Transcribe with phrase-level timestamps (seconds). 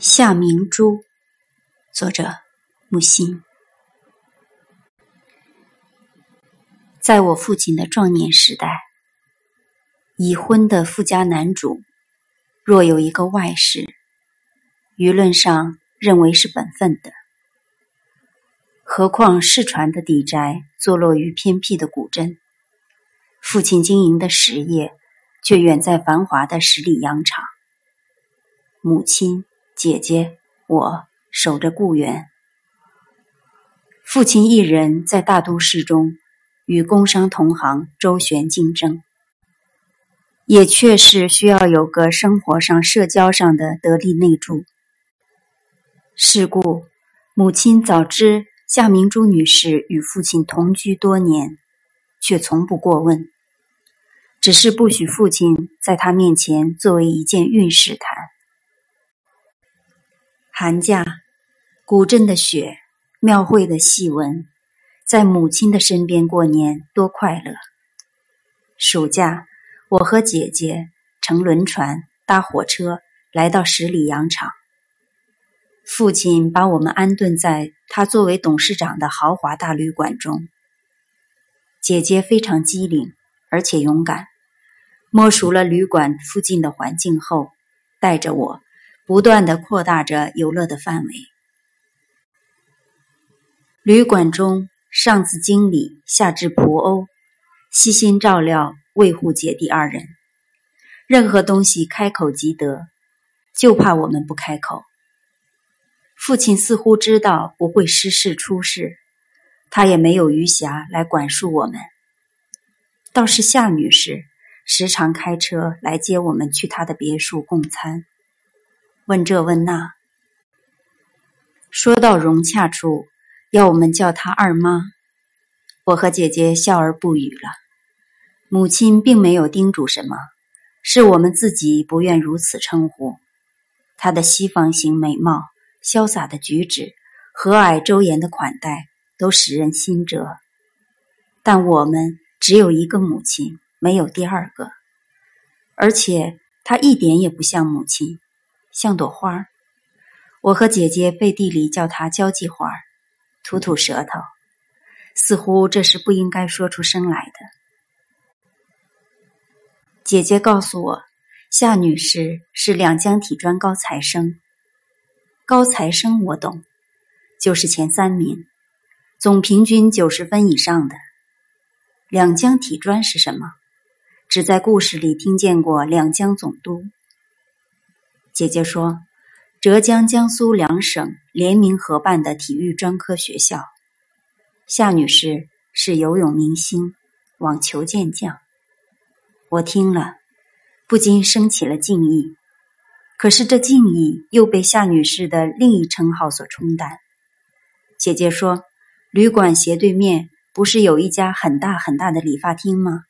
[0.00, 1.02] 夏明珠，
[1.92, 2.32] 作者
[2.88, 3.42] 木心。
[7.00, 8.68] 在我父亲的壮年时代，
[10.16, 11.82] 已婚的富家男主
[12.62, 13.92] 若有一个外室，
[14.96, 17.10] 舆论上认为是本分的。
[18.84, 22.38] 何况世传的邸宅坐落于偏僻的古镇，
[23.42, 24.92] 父亲经营的实业
[25.42, 27.44] 却远在繁华的十里洋场，
[28.80, 29.44] 母亲。
[29.78, 32.26] 姐姐，我守着故园。
[34.04, 36.14] 父亲一人在大都市中
[36.66, 39.04] 与工商同行周旋竞争，
[40.46, 44.64] 也确实需要有个生活上、社交上的得力内助。
[46.16, 46.86] 是故，
[47.34, 51.56] 母亲早知夏明珠女士与父亲同居多年，
[52.20, 53.28] 却从不过问，
[54.40, 58.24] 只是不许父亲在她面前作为一件运势谈。
[60.60, 61.04] 寒假，
[61.84, 62.78] 古镇的雪，
[63.20, 64.48] 庙会的戏文，
[65.06, 67.54] 在母亲的身边过年多快乐。
[68.76, 69.46] 暑假，
[69.88, 70.88] 我和姐姐
[71.20, 72.98] 乘轮船、搭火车
[73.32, 74.50] 来到十里洋场。
[75.86, 80.40] 父亲把我们安顿在他作为董事长的豪华大旅馆中。
[81.80, 83.12] 姐姐非常机灵，
[83.48, 84.26] 而且勇敢，
[85.12, 87.52] 摸熟了旅馆附近的环境后，
[88.00, 88.60] 带着我。
[89.08, 91.10] 不断的扩大着游乐的范围。
[93.82, 97.06] 旅馆中，上至经理，下至仆欧，
[97.70, 100.02] 悉心照料卫护姐弟二人。
[101.06, 102.86] 任何东西开口即得，
[103.56, 104.84] 就怕我们不开口。
[106.14, 108.98] 父亲似乎知道不会失事出事，
[109.70, 111.80] 他也没有余暇来管束我们。
[113.14, 114.26] 倒是夏女士
[114.66, 118.04] 时常开车来接我们去她的别墅共餐。
[119.08, 119.94] 问这问那，
[121.70, 123.06] 说到融洽处，
[123.50, 124.82] 要我们叫她二妈。
[125.84, 127.48] 我和姐姐笑而不语了。
[128.50, 130.18] 母亲并没有叮嘱什么，
[130.82, 133.16] 是我们自己不愿如此称呼。
[133.96, 135.42] 她的西方型美貌、
[135.82, 136.92] 潇洒的举止、
[137.32, 140.36] 和蔼周延的款待，都使人心折。
[141.42, 144.70] 但我们只有一个母亲，没有第二个，
[145.76, 148.20] 而且她一点也不像母亲。
[148.78, 149.48] 像朵花儿，
[150.40, 152.78] 我和姐姐背地里叫她交际花儿，
[153.42, 154.20] 吐吐舌头，
[155.16, 157.32] 似乎这是不应该说出声来的。
[160.04, 161.02] 姐姐告诉我，
[161.50, 164.38] 夏女士是两江体专高材生。
[165.44, 166.62] 高材生我懂，
[167.40, 168.46] 就是前三名，
[169.18, 170.94] 总平均九十分以上的。
[172.08, 173.54] 两江体专是什么？
[174.28, 176.84] 只在故事里听见过两江总督。
[178.38, 179.00] 姐姐说
[179.60, 183.64] ：“浙江、江苏两省联名合办的体育专科学校。
[184.68, 186.94] 夏女士是游泳明星、
[187.38, 188.38] 网球健将。”
[189.50, 190.14] 我听了，
[190.86, 192.36] 不禁升起了敬意。
[193.16, 196.98] 可是这敬意又被夏女士的另一称号所冲淡。
[197.98, 198.62] 姐姐说
[199.10, 203.02] ：“旅馆斜对面不是有一家很大很大的理发厅吗？”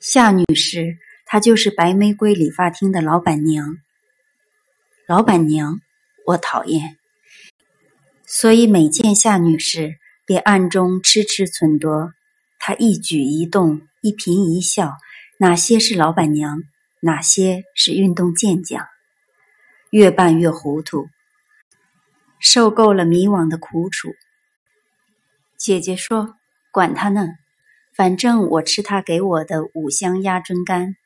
[0.00, 3.78] 夏女士，她就是白玫瑰理发厅的老板娘。
[5.06, 5.80] 老板娘，
[6.24, 6.98] 我讨厌，
[8.26, 12.12] 所以每见夏女士，便暗中痴痴忖度。
[12.58, 14.94] 她一举一动，一颦一笑，
[15.38, 16.64] 哪些是老板娘，
[16.98, 18.84] 哪些是运动健将，
[19.90, 21.06] 越办越糊涂，
[22.40, 24.12] 受够了迷惘的苦楚。
[25.56, 26.34] 姐姐说
[26.72, 27.28] ：“管他呢，
[27.94, 30.96] 反正我吃她给我的五香鸭胗干，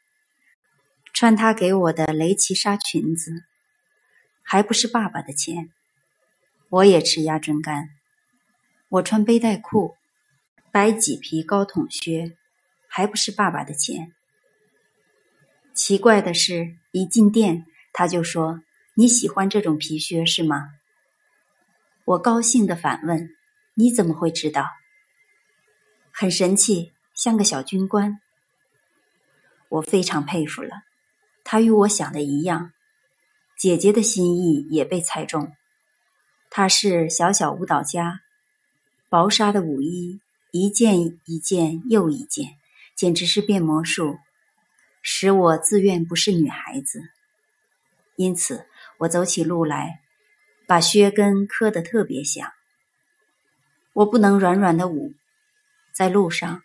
[1.13, 3.45] 穿她给我的雷奇纱裙子。”
[4.53, 5.71] 还不是爸爸的钱，
[6.71, 7.91] 我也吃鸭胗干，
[8.89, 9.95] 我穿背带裤，
[10.73, 12.37] 白麂皮高筒靴，
[12.89, 14.13] 还不是爸爸的钱。
[15.73, 18.61] 奇怪的是，一进店他就说
[18.95, 20.73] ：“你喜欢这种皮靴是吗？”
[22.05, 23.31] 我高兴的反问
[23.75, 24.67] ：“你怎么会知道？”
[26.11, 28.21] 很神气，像个小军官。
[29.69, 30.83] 我非常佩服了，
[31.45, 32.73] 他与我想的一样。
[33.61, 35.53] 姐姐的心意也被猜中，
[36.49, 38.23] 她是小小舞蹈家，
[39.11, 42.57] 薄纱的舞衣一件一件又一件，
[42.97, 44.17] 简直是变魔术，
[45.03, 47.03] 使我自愿不是女孩子。
[48.17, 48.65] 因此，
[48.97, 50.01] 我走起路来，
[50.67, 52.51] 把靴跟磕得特别响。
[53.93, 55.13] 我不能软软的舞，
[55.93, 56.63] 在路上，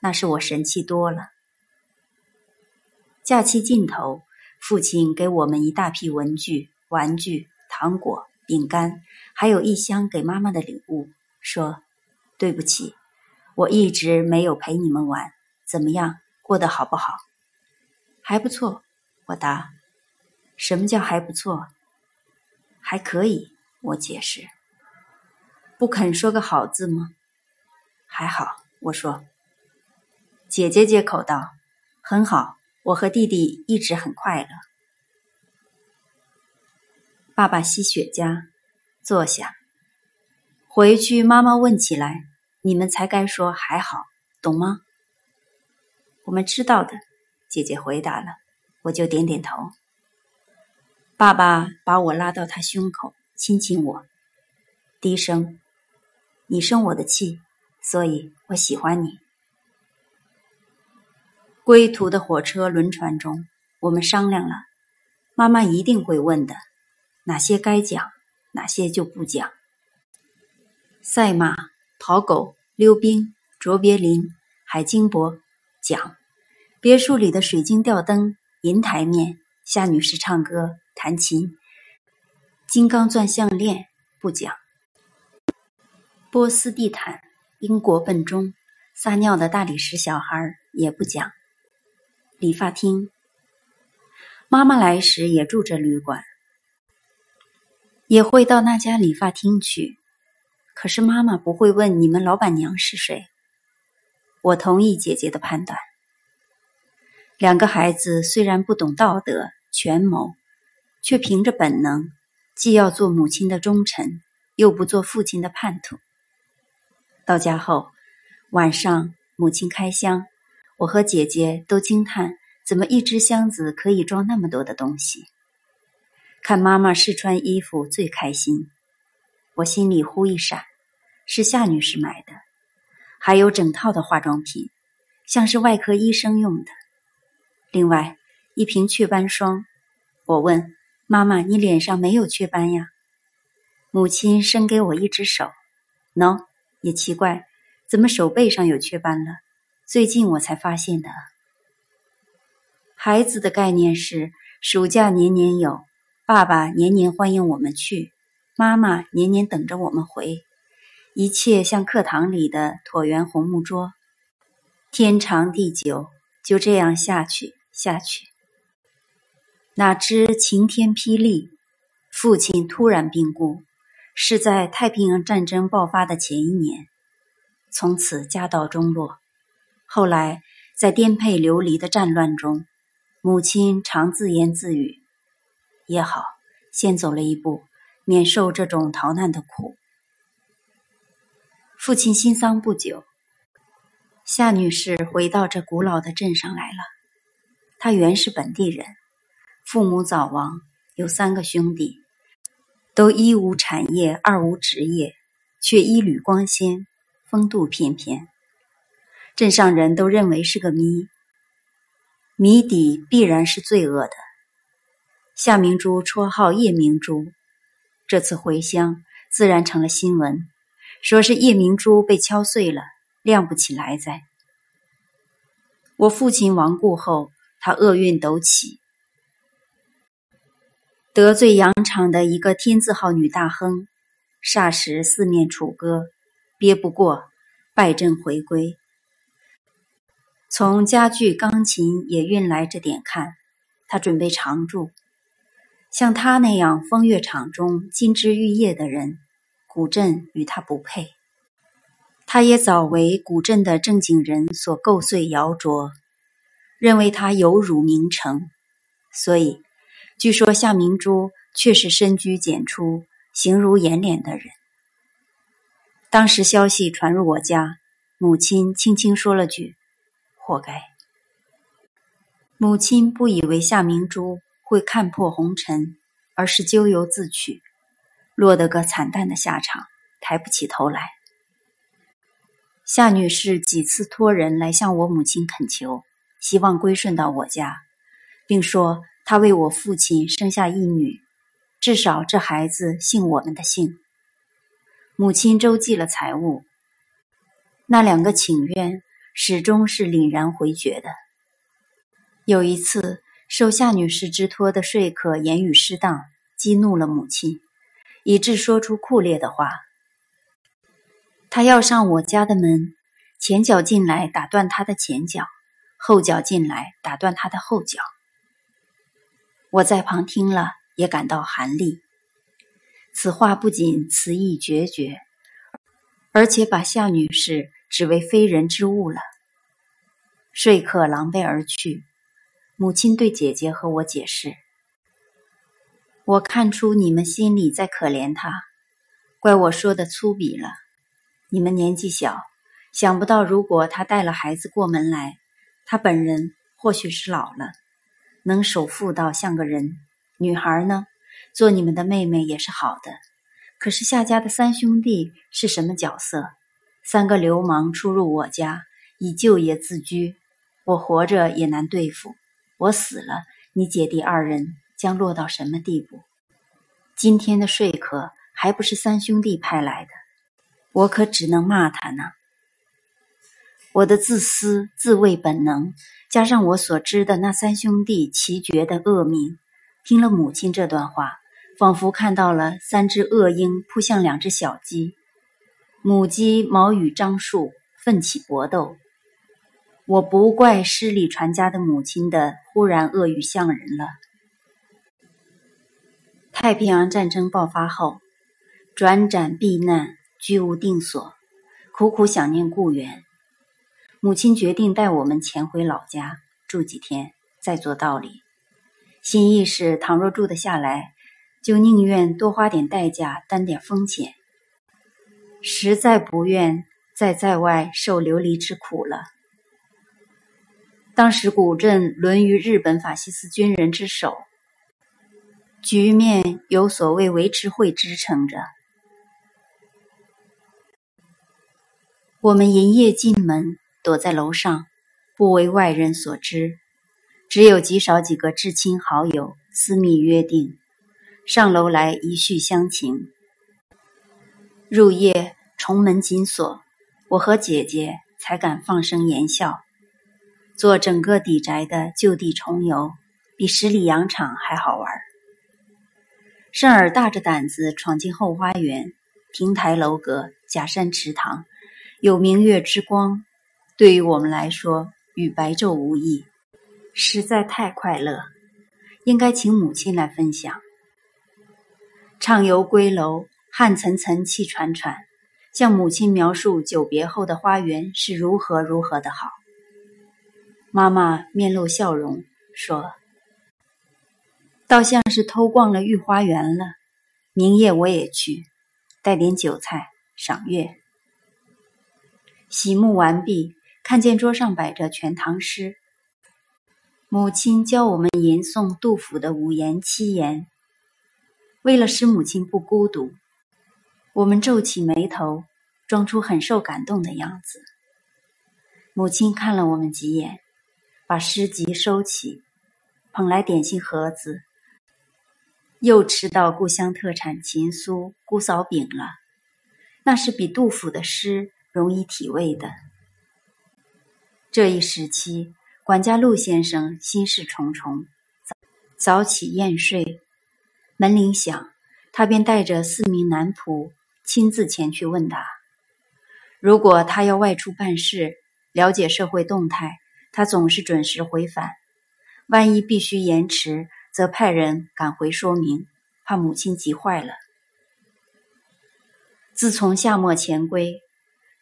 [0.00, 1.28] 那是我神气多了。
[3.22, 4.22] 假期尽头。
[4.60, 9.02] 父亲给我们一大批文具，玩具、糖果、饼干，
[9.34, 11.08] 还有一箱给妈妈的礼物，
[11.40, 11.82] 说
[12.38, 12.94] ：“对不起，
[13.54, 15.32] 我一直没有陪你们玩。
[15.64, 17.14] 怎么样，过得好不好
[18.22, 18.82] ？”“还不错。”
[19.26, 19.70] 我答。
[20.56, 21.68] “什么叫还不错
[22.80, 24.48] ？”“还可以。”我解释。
[25.78, 27.10] “不肯说个好字吗
[28.06, 29.24] ？”“还好。”我说。
[30.48, 31.52] 姐姐接口道
[32.00, 32.57] ：“很好，
[32.88, 34.48] 我和弟弟一直很快乐。”
[37.36, 38.46] 爸爸吸雪茄，
[39.02, 39.56] 坐下。
[40.66, 42.24] 回去妈妈问起来，
[42.62, 44.06] 你们才该说还好，
[44.40, 44.80] 懂吗？
[46.24, 46.98] 我们知道的，
[47.50, 48.38] 姐姐回答了，
[48.80, 49.70] 我就点点头。
[51.18, 54.06] 爸爸把我拉到他胸口，亲亲我，
[54.98, 55.60] 低声
[56.48, 57.38] ：“你生我的气，
[57.82, 59.20] 所以我喜欢你。”
[61.68, 63.46] 归途的火车、轮船中，
[63.80, 64.54] 我们商量了，
[65.34, 66.54] 妈妈一定会问的，
[67.24, 68.10] 哪些该讲，
[68.52, 69.50] 哪些就不讲。
[71.02, 71.54] 赛马、
[71.98, 74.30] 跑狗、溜冰、卓别林、
[74.64, 75.36] 海金伯
[75.82, 76.16] 讲，
[76.80, 81.58] 别墅里的水晶吊灯、银台面、夏女士唱歌、弹琴、
[82.66, 83.84] 金刚钻项链
[84.22, 84.54] 不讲。
[86.32, 87.20] 波斯地毯、
[87.58, 88.54] 英国笨钟、
[88.94, 91.30] 撒尿的大理石小孩也不讲。
[92.38, 93.10] 理发厅，
[94.48, 96.22] 妈妈来时也住着旅馆，
[98.06, 99.98] 也会到那家理发厅去。
[100.72, 103.26] 可是妈妈不会问你们老板娘是谁。
[104.40, 105.76] 我同意姐姐的判断。
[107.38, 110.36] 两个孩子虽然不懂道德权谋，
[111.02, 112.12] 却凭着本能，
[112.54, 114.22] 既要做母亲的忠臣，
[114.54, 115.98] 又不做父亲的叛徒。
[117.26, 117.90] 到家后，
[118.50, 120.24] 晚上母亲开箱。
[120.78, 125.24] 我和姐姐都惊叹，怎么一只箱子可以装那么多的东西？
[126.40, 128.70] 看妈妈试穿衣服最开心，
[129.56, 130.62] 我心里忽一闪，
[131.26, 132.32] 是夏女士买的，
[133.18, 134.70] 还有整套的化妆品，
[135.26, 136.70] 像是外科医生用的。
[137.72, 138.16] 另外
[138.54, 139.66] 一瓶雀斑霜，
[140.26, 140.76] 我问
[141.08, 142.90] 妈妈：“你脸上没有雀斑呀？”
[143.90, 145.50] 母亲伸给我一只手
[146.12, 146.46] ，no，
[146.82, 147.48] 也奇怪，
[147.88, 149.32] 怎么手背上有雀斑了？
[149.88, 151.08] 最近我才发现的，
[152.94, 155.80] 孩子的概念是暑假年年有，
[156.26, 158.12] 爸爸年年欢迎我们去，
[158.54, 160.44] 妈妈年年等着我们回，
[161.14, 163.94] 一切像课堂里的椭圆红木桌，
[164.90, 166.10] 天长地久，
[166.44, 168.26] 就这样下去下去。
[169.74, 171.48] 哪知晴天霹雳，
[172.12, 173.62] 父亲突然病故，
[174.14, 176.86] 是在太平洋战争爆发的前一年，
[177.70, 179.16] 从此家道中落。
[179.90, 180.42] 后来，
[180.76, 182.66] 在颠沛流离的战乱中，
[183.22, 184.98] 母亲常自言自语
[185.88, 186.24] ：“也好，
[186.70, 187.64] 先走了一步，
[188.04, 189.76] 免受这种逃难的苦。”
[191.80, 193.02] 父亲新丧不久，
[194.26, 196.78] 夏女士回到这古老的镇上来了。
[197.78, 198.84] 她原是本地人，
[199.64, 200.60] 父母早亡，
[200.96, 201.96] 有三个兄弟，
[202.94, 205.14] 都一无产业，二无职业，
[205.62, 206.86] 却一缕光鲜，
[207.24, 208.28] 风度翩翩。
[209.38, 211.06] 镇上人都认为是个谜，
[212.34, 214.10] 谜底必然是罪恶的。
[215.36, 217.24] 夏明珠绰号夜明珠，
[218.08, 220.48] 这次回乡自然成了新闻，
[221.02, 222.82] 说是夜明珠被敲碎了，
[223.22, 224.22] 亮不起来在。
[225.96, 227.30] 我父亲亡故后，
[227.60, 228.80] 他厄运陡起，
[231.14, 233.86] 得罪羊场的一个天字号女大亨，
[234.42, 236.06] 霎时四面楚歌，
[236.58, 237.22] 憋不过，
[237.72, 238.76] 败阵回归。
[240.50, 243.34] 从家具、钢琴也运来这点看，
[243.86, 244.90] 他准备常住。
[245.90, 249.18] 像他那样风月场中金枝玉叶的人，
[249.66, 251.10] 古镇与他不配。
[252.26, 255.90] 他也早为古镇的正经人所构碎摇琢，
[256.78, 258.50] 认为他有辱名城。
[259.12, 259.62] 所以，
[260.18, 264.44] 据说夏明珠却是深居简出、形如颜脸的人。
[266.10, 267.76] 当时消息传入我家，
[268.18, 269.77] 母亲轻轻说了句。
[270.48, 270.82] 活该！
[272.56, 275.98] 母亲不以为夏明珠会看破红尘，
[276.34, 277.60] 而是咎由自取，
[278.34, 279.84] 落得个惨淡的下场，
[280.22, 281.10] 抬不起头来。
[282.86, 286.02] 夏女士几次托人来向我母亲恳求，
[286.40, 287.76] 希望归顺到我家，
[288.46, 291.20] 并说她为我父亲生下一女，
[291.78, 293.98] 至少这孩子姓我们的姓。
[295.14, 296.64] 母亲周济了财物，
[297.84, 299.02] 那两个请愿。
[299.40, 301.10] 始终是凛然回绝的。
[302.44, 306.24] 有一次，受夏女士之托的说客言语失当，
[306.56, 307.60] 激怒了母亲，
[308.24, 309.70] 以致说出酷烈的话。
[311.50, 312.96] 他要上我家的门，
[313.38, 315.44] 前脚进来打断他的前脚，
[316.00, 318.02] 后脚进来打断他的后脚。
[319.70, 322.00] 我在旁听了，也感到寒栗。
[323.14, 325.20] 此话不仅词意决绝，
[326.32, 329.20] 而且把夏女士只为非人之物了。
[330.52, 332.04] 说客狼狈而去，
[332.76, 334.54] 母亲对姐姐和我解释
[336.24, 338.52] ：“我看出你们心里在可怜他，
[339.38, 340.70] 怪我说的粗鄙了。
[341.48, 342.40] 你们年纪小，
[342.92, 345.38] 想不到如果他带了孩子过门来，
[345.86, 347.72] 他本人或许是老了。”
[348.44, 349.98] 能守妇道像个人，
[350.38, 351.06] 女孩呢，
[351.52, 353.12] 做你们的妹妹也是好的。
[353.78, 356.48] 可是夏家的三兄弟是什么角色？
[357.04, 358.84] 三个流氓出入我家，
[359.18, 360.36] 以舅爷自居，
[360.84, 362.34] 我活着也难对付。
[362.78, 366.20] 我死了，你姐弟二人将落到什么地步？
[367.16, 370.10] 今天的说客还不是三兄弟派来的，
[370.92, 372.24] 我可只能骂他呢。
[373.92, 375.92] 我的自私自卫本能，
[376.30, 379.58] 加上我所知的那三兄弟奇绝的恶名，
[380.04, 381.38] 听了母亲这段话，
[381.76, 385.16] 仿佛看到了三只恶鹰扑向两只小鸡，
[386.02, 387.72] 母鸡毛与张树
[388.04, 388.96] 奋起搏斗。
[390.06, 394.06] 我不怪失礼传家的母亲的忽然恶语相人了。
[396.52, 398.20] 太平洋战争爆发后，
[398.94, 401.34] 转辗避难，居无定所，
[401.92, 403.22] 苦苦想念故园。
[404.20, 408.40] 母亲决定带我们潜回老家住几天，再做道理。
[409.22, 411.12] 心意是，倘若住得下来，
[411.62, 414.32] 就宁愿多花点代价，担点风险；
[415.62, 416.84] 实在不愿
[417.16, 419.24] 再在外受流离之苦了。
[421.14, 424.36] 当时古镇沦于日本法西斯军人之手，
[425.82, 428.58] 局面有所谓维持会支撑着。
[432.40, 433.78] 我们营夜进门。
[434.00, 434.86] 躲在楼上，
[435.36, 436.78] 不为外人所知，
[437.50, 440.78] 只有极少几个至亲好友私密约定，
[441.44, 443.28] 上楼来一叙乡情。
[444.90, 446.82] 入夜重门紧锁，
[447.28, 449.80] 我和姐姐才敢放声言笑。
[450.76, 453.12] 做整个底宅的就地重游，
[453.56, 455.10] 比十里洋场还好玩。
[456.72, 459.12] 胜儿大着胆子闯进后花园，
[459.52, 461.66] 亭台楼阁，假山池塘，
[462.20, 463.44] 有明月之光。
[463.96, 466.46] 对于我们来说，与白昼无异，
[467.12, 468.44] 实在太快乐，
[469.24, 470.80] 应该请母亲来分享。
[472.38, 473.46] 畅游归楼，
[473.78, 475.18] 汗涔涔气喘喘，
[475.72, 479.50] 向母亲描述久别后的花园是如何如何的好。
[480.90, 482.42] 妈妈面露笑容，
[482.74, 483.12] 说
[484.88, 486.86] ：“倒像是偷逛了御花园了。
[487.52, 488.64] 明夜我也去，
[489.22, 490.96] 带点酒菜赏月。”
[492.68, 493.76] 洗沐完毕。
[494.02, 495.94] 看见桌上摆着全唐诗，
[497.28, 500.66] 母亲教我们吟诵杜甫的五言七言。
[501.82, 503.30] 为了使母亲不孤独，
[504.34, 505.64] 我们皱起眉头，
[506.06, 507.82] 装出很受感动的样子。
[509.14, 510.60] 母亲看了我们几眼，
[511.26, 512.62] 把诗集收起，
[513.32, 514.62] 捧来点心盒子，
[516.00, 519.26] 又吃到故乡特产秦酥、姑嫂饼了。
[520.22, 522.90] 那是比杜甫的诗容易体味的。
[524.70, 528.26] 这一时期，管家陆先生心事重重，
[529.16, 530.40] 早起宴睡。
[531.16, 531.90] 门铃响，
[532.30, 534.12] 他便带着四名男仆
[534.48, 535.66] 亲自前去问答。
[536.80, 538.54] 如果他要外出办事，
[538.92, 540.16] 了解社会动态，
[540.52, 541.90] 他总是准时回返；
[542.66, 546.06] 万一必须延迟，则派人赶回说明，
[546.46, 547.52] 怕母亲急坏了。
[549.74, 551.20] 自从夏末前归，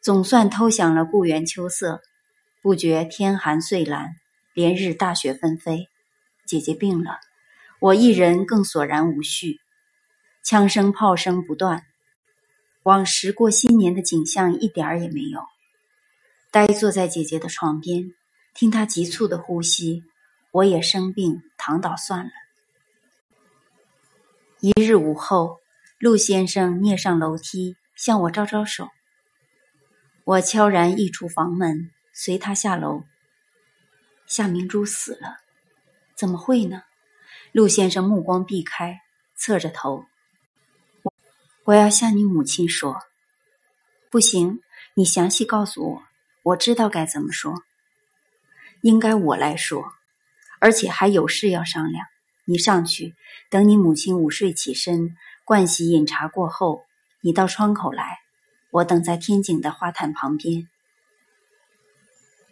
[0.03, 2.03] 总算偷享了故园秋色。
[2.63, 4.09] 不觉天寒岁阑，
[4.53, 5.87] 连日大雪纷飞。
[6.45, 7.21] 姐姐病了，
[7.79, 9.61] 我一人更索然无绪。
[10.43, 11.85] 枪声炮声不断，
[12.87, 15.40] 往时过新年的景象一点儿也没有。
[16.52, 18.14] 呆坐在姐姐的床边，
[18.55, 20.05] 听她急促的呼吸，
[20.52, 22.31] 我也生病，躺倒算了。
[24.61, 25.59] 一日午后，
[25.99, 28.88] 陆先生蹑上楼梯，向我招招手。
[30.23, 31.90] 我悄然溢出房门。
[32.12, 33.02] 随他下楼。
[34.26, 35.38] 夏明珠死了，
[36.14, 36.85] 怎么会呢？
[37.50, 39.00] 陆先生目光避开，
[39.35, 40.07] 侧着头。
[41.67, 42.97] 我要向你母亲说。
[44.09, 44.61] 不行，
[44.95, 46.03] 你详细告诉我，
[46.45, 47.55] 我知道该怎么说。
[48.83, 49.85] 应该我来说，
[50.61, 52.07] 而且还有事要商量。
[52.45, 53.17] 你上去，
[53.51, 56.85] 等你母亲午睡起身，盥洗饮茶过后，
[57.21, 58.21] 你到窗口来，
[58.71, 60.69] 我等在天井的花坛旁边。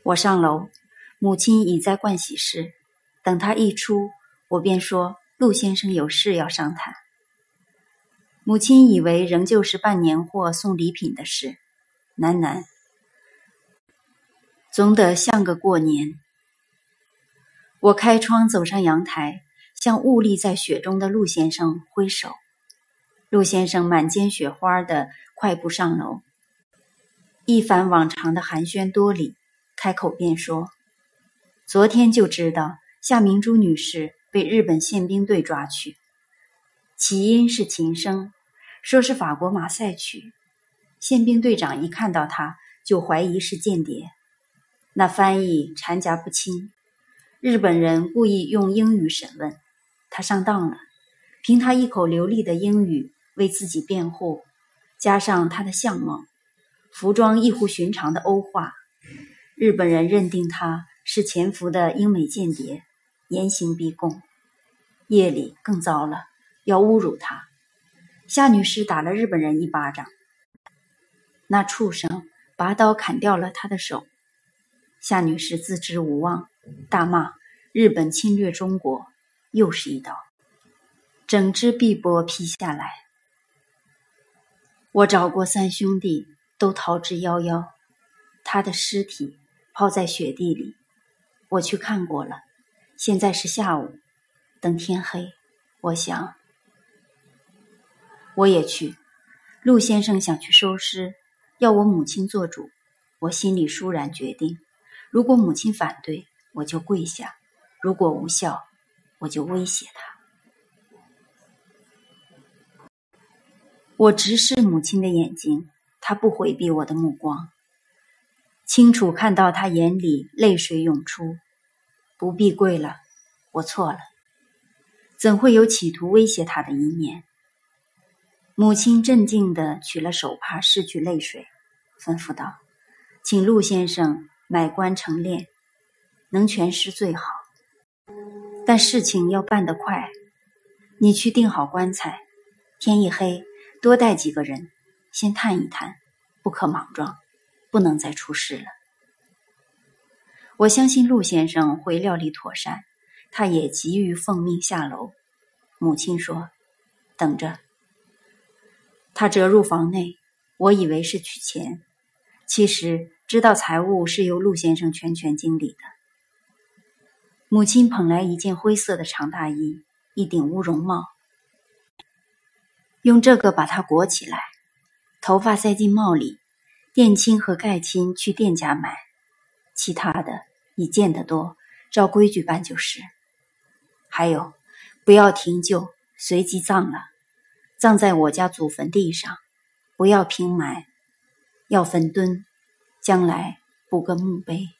[0.03, 0.69] 我上楼，
[1.21, 2.73] 母亲已在盥洗室，
[3.23, 4.11] 等她一出，
[4.49, 6.93] 我便说：“陆先生有事要商谈。”
[8.47, 11.57] 母亲以为仍旧是办年货、送礼品的事，
[12.19, 12.65] 喃喃
[14.71, 16.21] ：“总得像个过年。”
[17.81, 19.43] 我开窗走上阳台，
[19.75, 22.35] 向兀立在雪中的陆先生挥手。
[23.31, 26.21] 陆先生满肩雪花的快步上楼，
[27.47, 29.35] 一反往常的寒暄多礼，
[29.75, 30.69] 开口便说
[31.65, 35.97] ：“昨天就知道夏明珠女士被日本宪兵队抓去。”
[37.07, 38.33] 起因是琴声，
[38.81, 40.33] 说是法国马赛曲。
[41.01, 44.09] 宪兵队长一看到他，就怀疑是间谍。
[44.95, 46.73] 那翻译掺夹不清，
[47.41, 49.55] 日本人故意用英语审问
[50.09, 50.79] 他，上当了。
[51.43, 54.43] 凭他一口流利的英语为自己辩护，
[54.99, 56.25] 加上他的相貌、
[56.91, 58.73] 服装异乎寻常的欧化，
[59.57, 62.83] 日本人认定他是潜伏的英美间谍，
[63.29, 64.23] 严刑逼供。
[65.09, 66.29] 夜里更糟了。
[66.65, 67.49] 要侮辱他，
[68.27, 70.07] 夏女士打了日本人一巴掌，
[71.47, 74.07] 那畜生拔刀砍掉了他的手。
[74.99, 76.49] 夏女士自知无望，
[76.89, 77.35] 大骂
[77.73, 79.07] 日本侵略中国，
[79.51, 80.17] 又是一刀，
[81.27, 82.91] 整只臂膊劈下来。
[84.93, 87.67] 我找过三兄弟，都逃之夭夭。
[88.43, 89.39] 他的尸体
[89.75, 90.77] 抛在雪地里，
[91.49, 92.41] 我去看过了。
[92.97, 93.99] 现在是下午，
[94.61, 95.33] 等天黑，
[95.81, 96.35] 我想。
[98.37, 98.97] 我也去，
[99.63, 101.15] 陆先生想去收尸，
[101.59, 102.71] 要我母亲做主。
[103.21, 104.59] 我心里倏然决定，
[105.11, 107.29] 如果母亲反对，我就跪下；
[107.81, 108.65] 如果无效，
[109.21, 110.15] 我就威胁他。
[113.97, 117.49] 我直视母亲的眼睛，她不回避我的目光，
[118.67, 121.37] 清楚看到她眼里泪水涌出。
[122.19, 122.97] 不必跪了，
[123.53, 123.99] 我错了，
[125.17, 127.25] 怎会有企图威胁他的一面？
[128.57, 131.45] 母亲镇静地取了手帕，拭去泪水，
[131.99, 132.55] 吩咐道
[133.25, 135.49] ：“请陆先生买棺成殓，
[136.31, 137.25] 能全尸最好。
[138.65, 140.09] 但事情要办得快，
[140.99, 142.21] 你去订好棺材，
[142.79, 143.43] 天一黑
[143.83, 144.71] 多带几个人，
[145.11, 145.97] 先探一探，
[146.41, 147.19] 不可莽撞，
[147.73, 148.67] 不能再出事了。
[150.59, 152.85] 我相信陆先生会料理妥善，
[153.33, 155.13] 他也急于奉命下楼。”
[155.81, 156.51] 母亲说
[157.19, 157.59] ：“等着。”
[159.15, 160.19] 他折入房内，
[160.59, 161.83] 我以为是取钱，
[162.47, 165.79] 其实知道财务是由陆先生全权经理的。
[167.49, 169.83] 母亲捧来一件灰色的长大衣，
[170.15, 171.05] 一顶乌绒帽，
[173.03, 174.41] 用这个把它裹起来，
[175.21, 176.39] 头发塞进帽里。
[176.93, 178.97] 店青和盖青去店家买，
[179.75, 180.43] 其他的
[180.77, 181.57] 你见得多，
[181.91, 183.01] 照规矩办就是。
[184.09, 184.53] 还有，
[185.05, 187.14] 不要停柩，随即葬了。
[187.85, 189.37] 葬在我家祖坟地上，
[189.99, 190.87] 不要平埋，
[191.69, 192.47] 要坟墩，
[193.03, 193.59] 将来
[193.91, 194.71] 补个墓碑。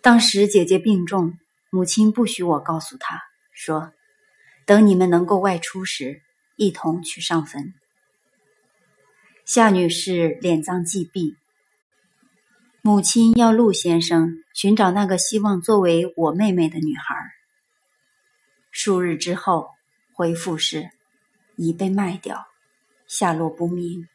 [0.00, 1.36] 当时姐姐病重，
[1.68, 3.20] 母亲不许我告诉她，
[3.52, 3.92] 说
[4.64, 6.22] 等你们能够外出时，
[6.54, 7.74] 一同去上坟。
[9.44, 11.36] 夏女士敛葬祭毕，
[12.82, 17.16] 母亲要陆先生寻找那个希望作为我妹妹的女孩。
[18.70, 19.70] 数日之后，
[20.12, 20.88] 回复是。
[21.60, 22.46] 已被卖掉，
[23.06, 24.08] 下落不明。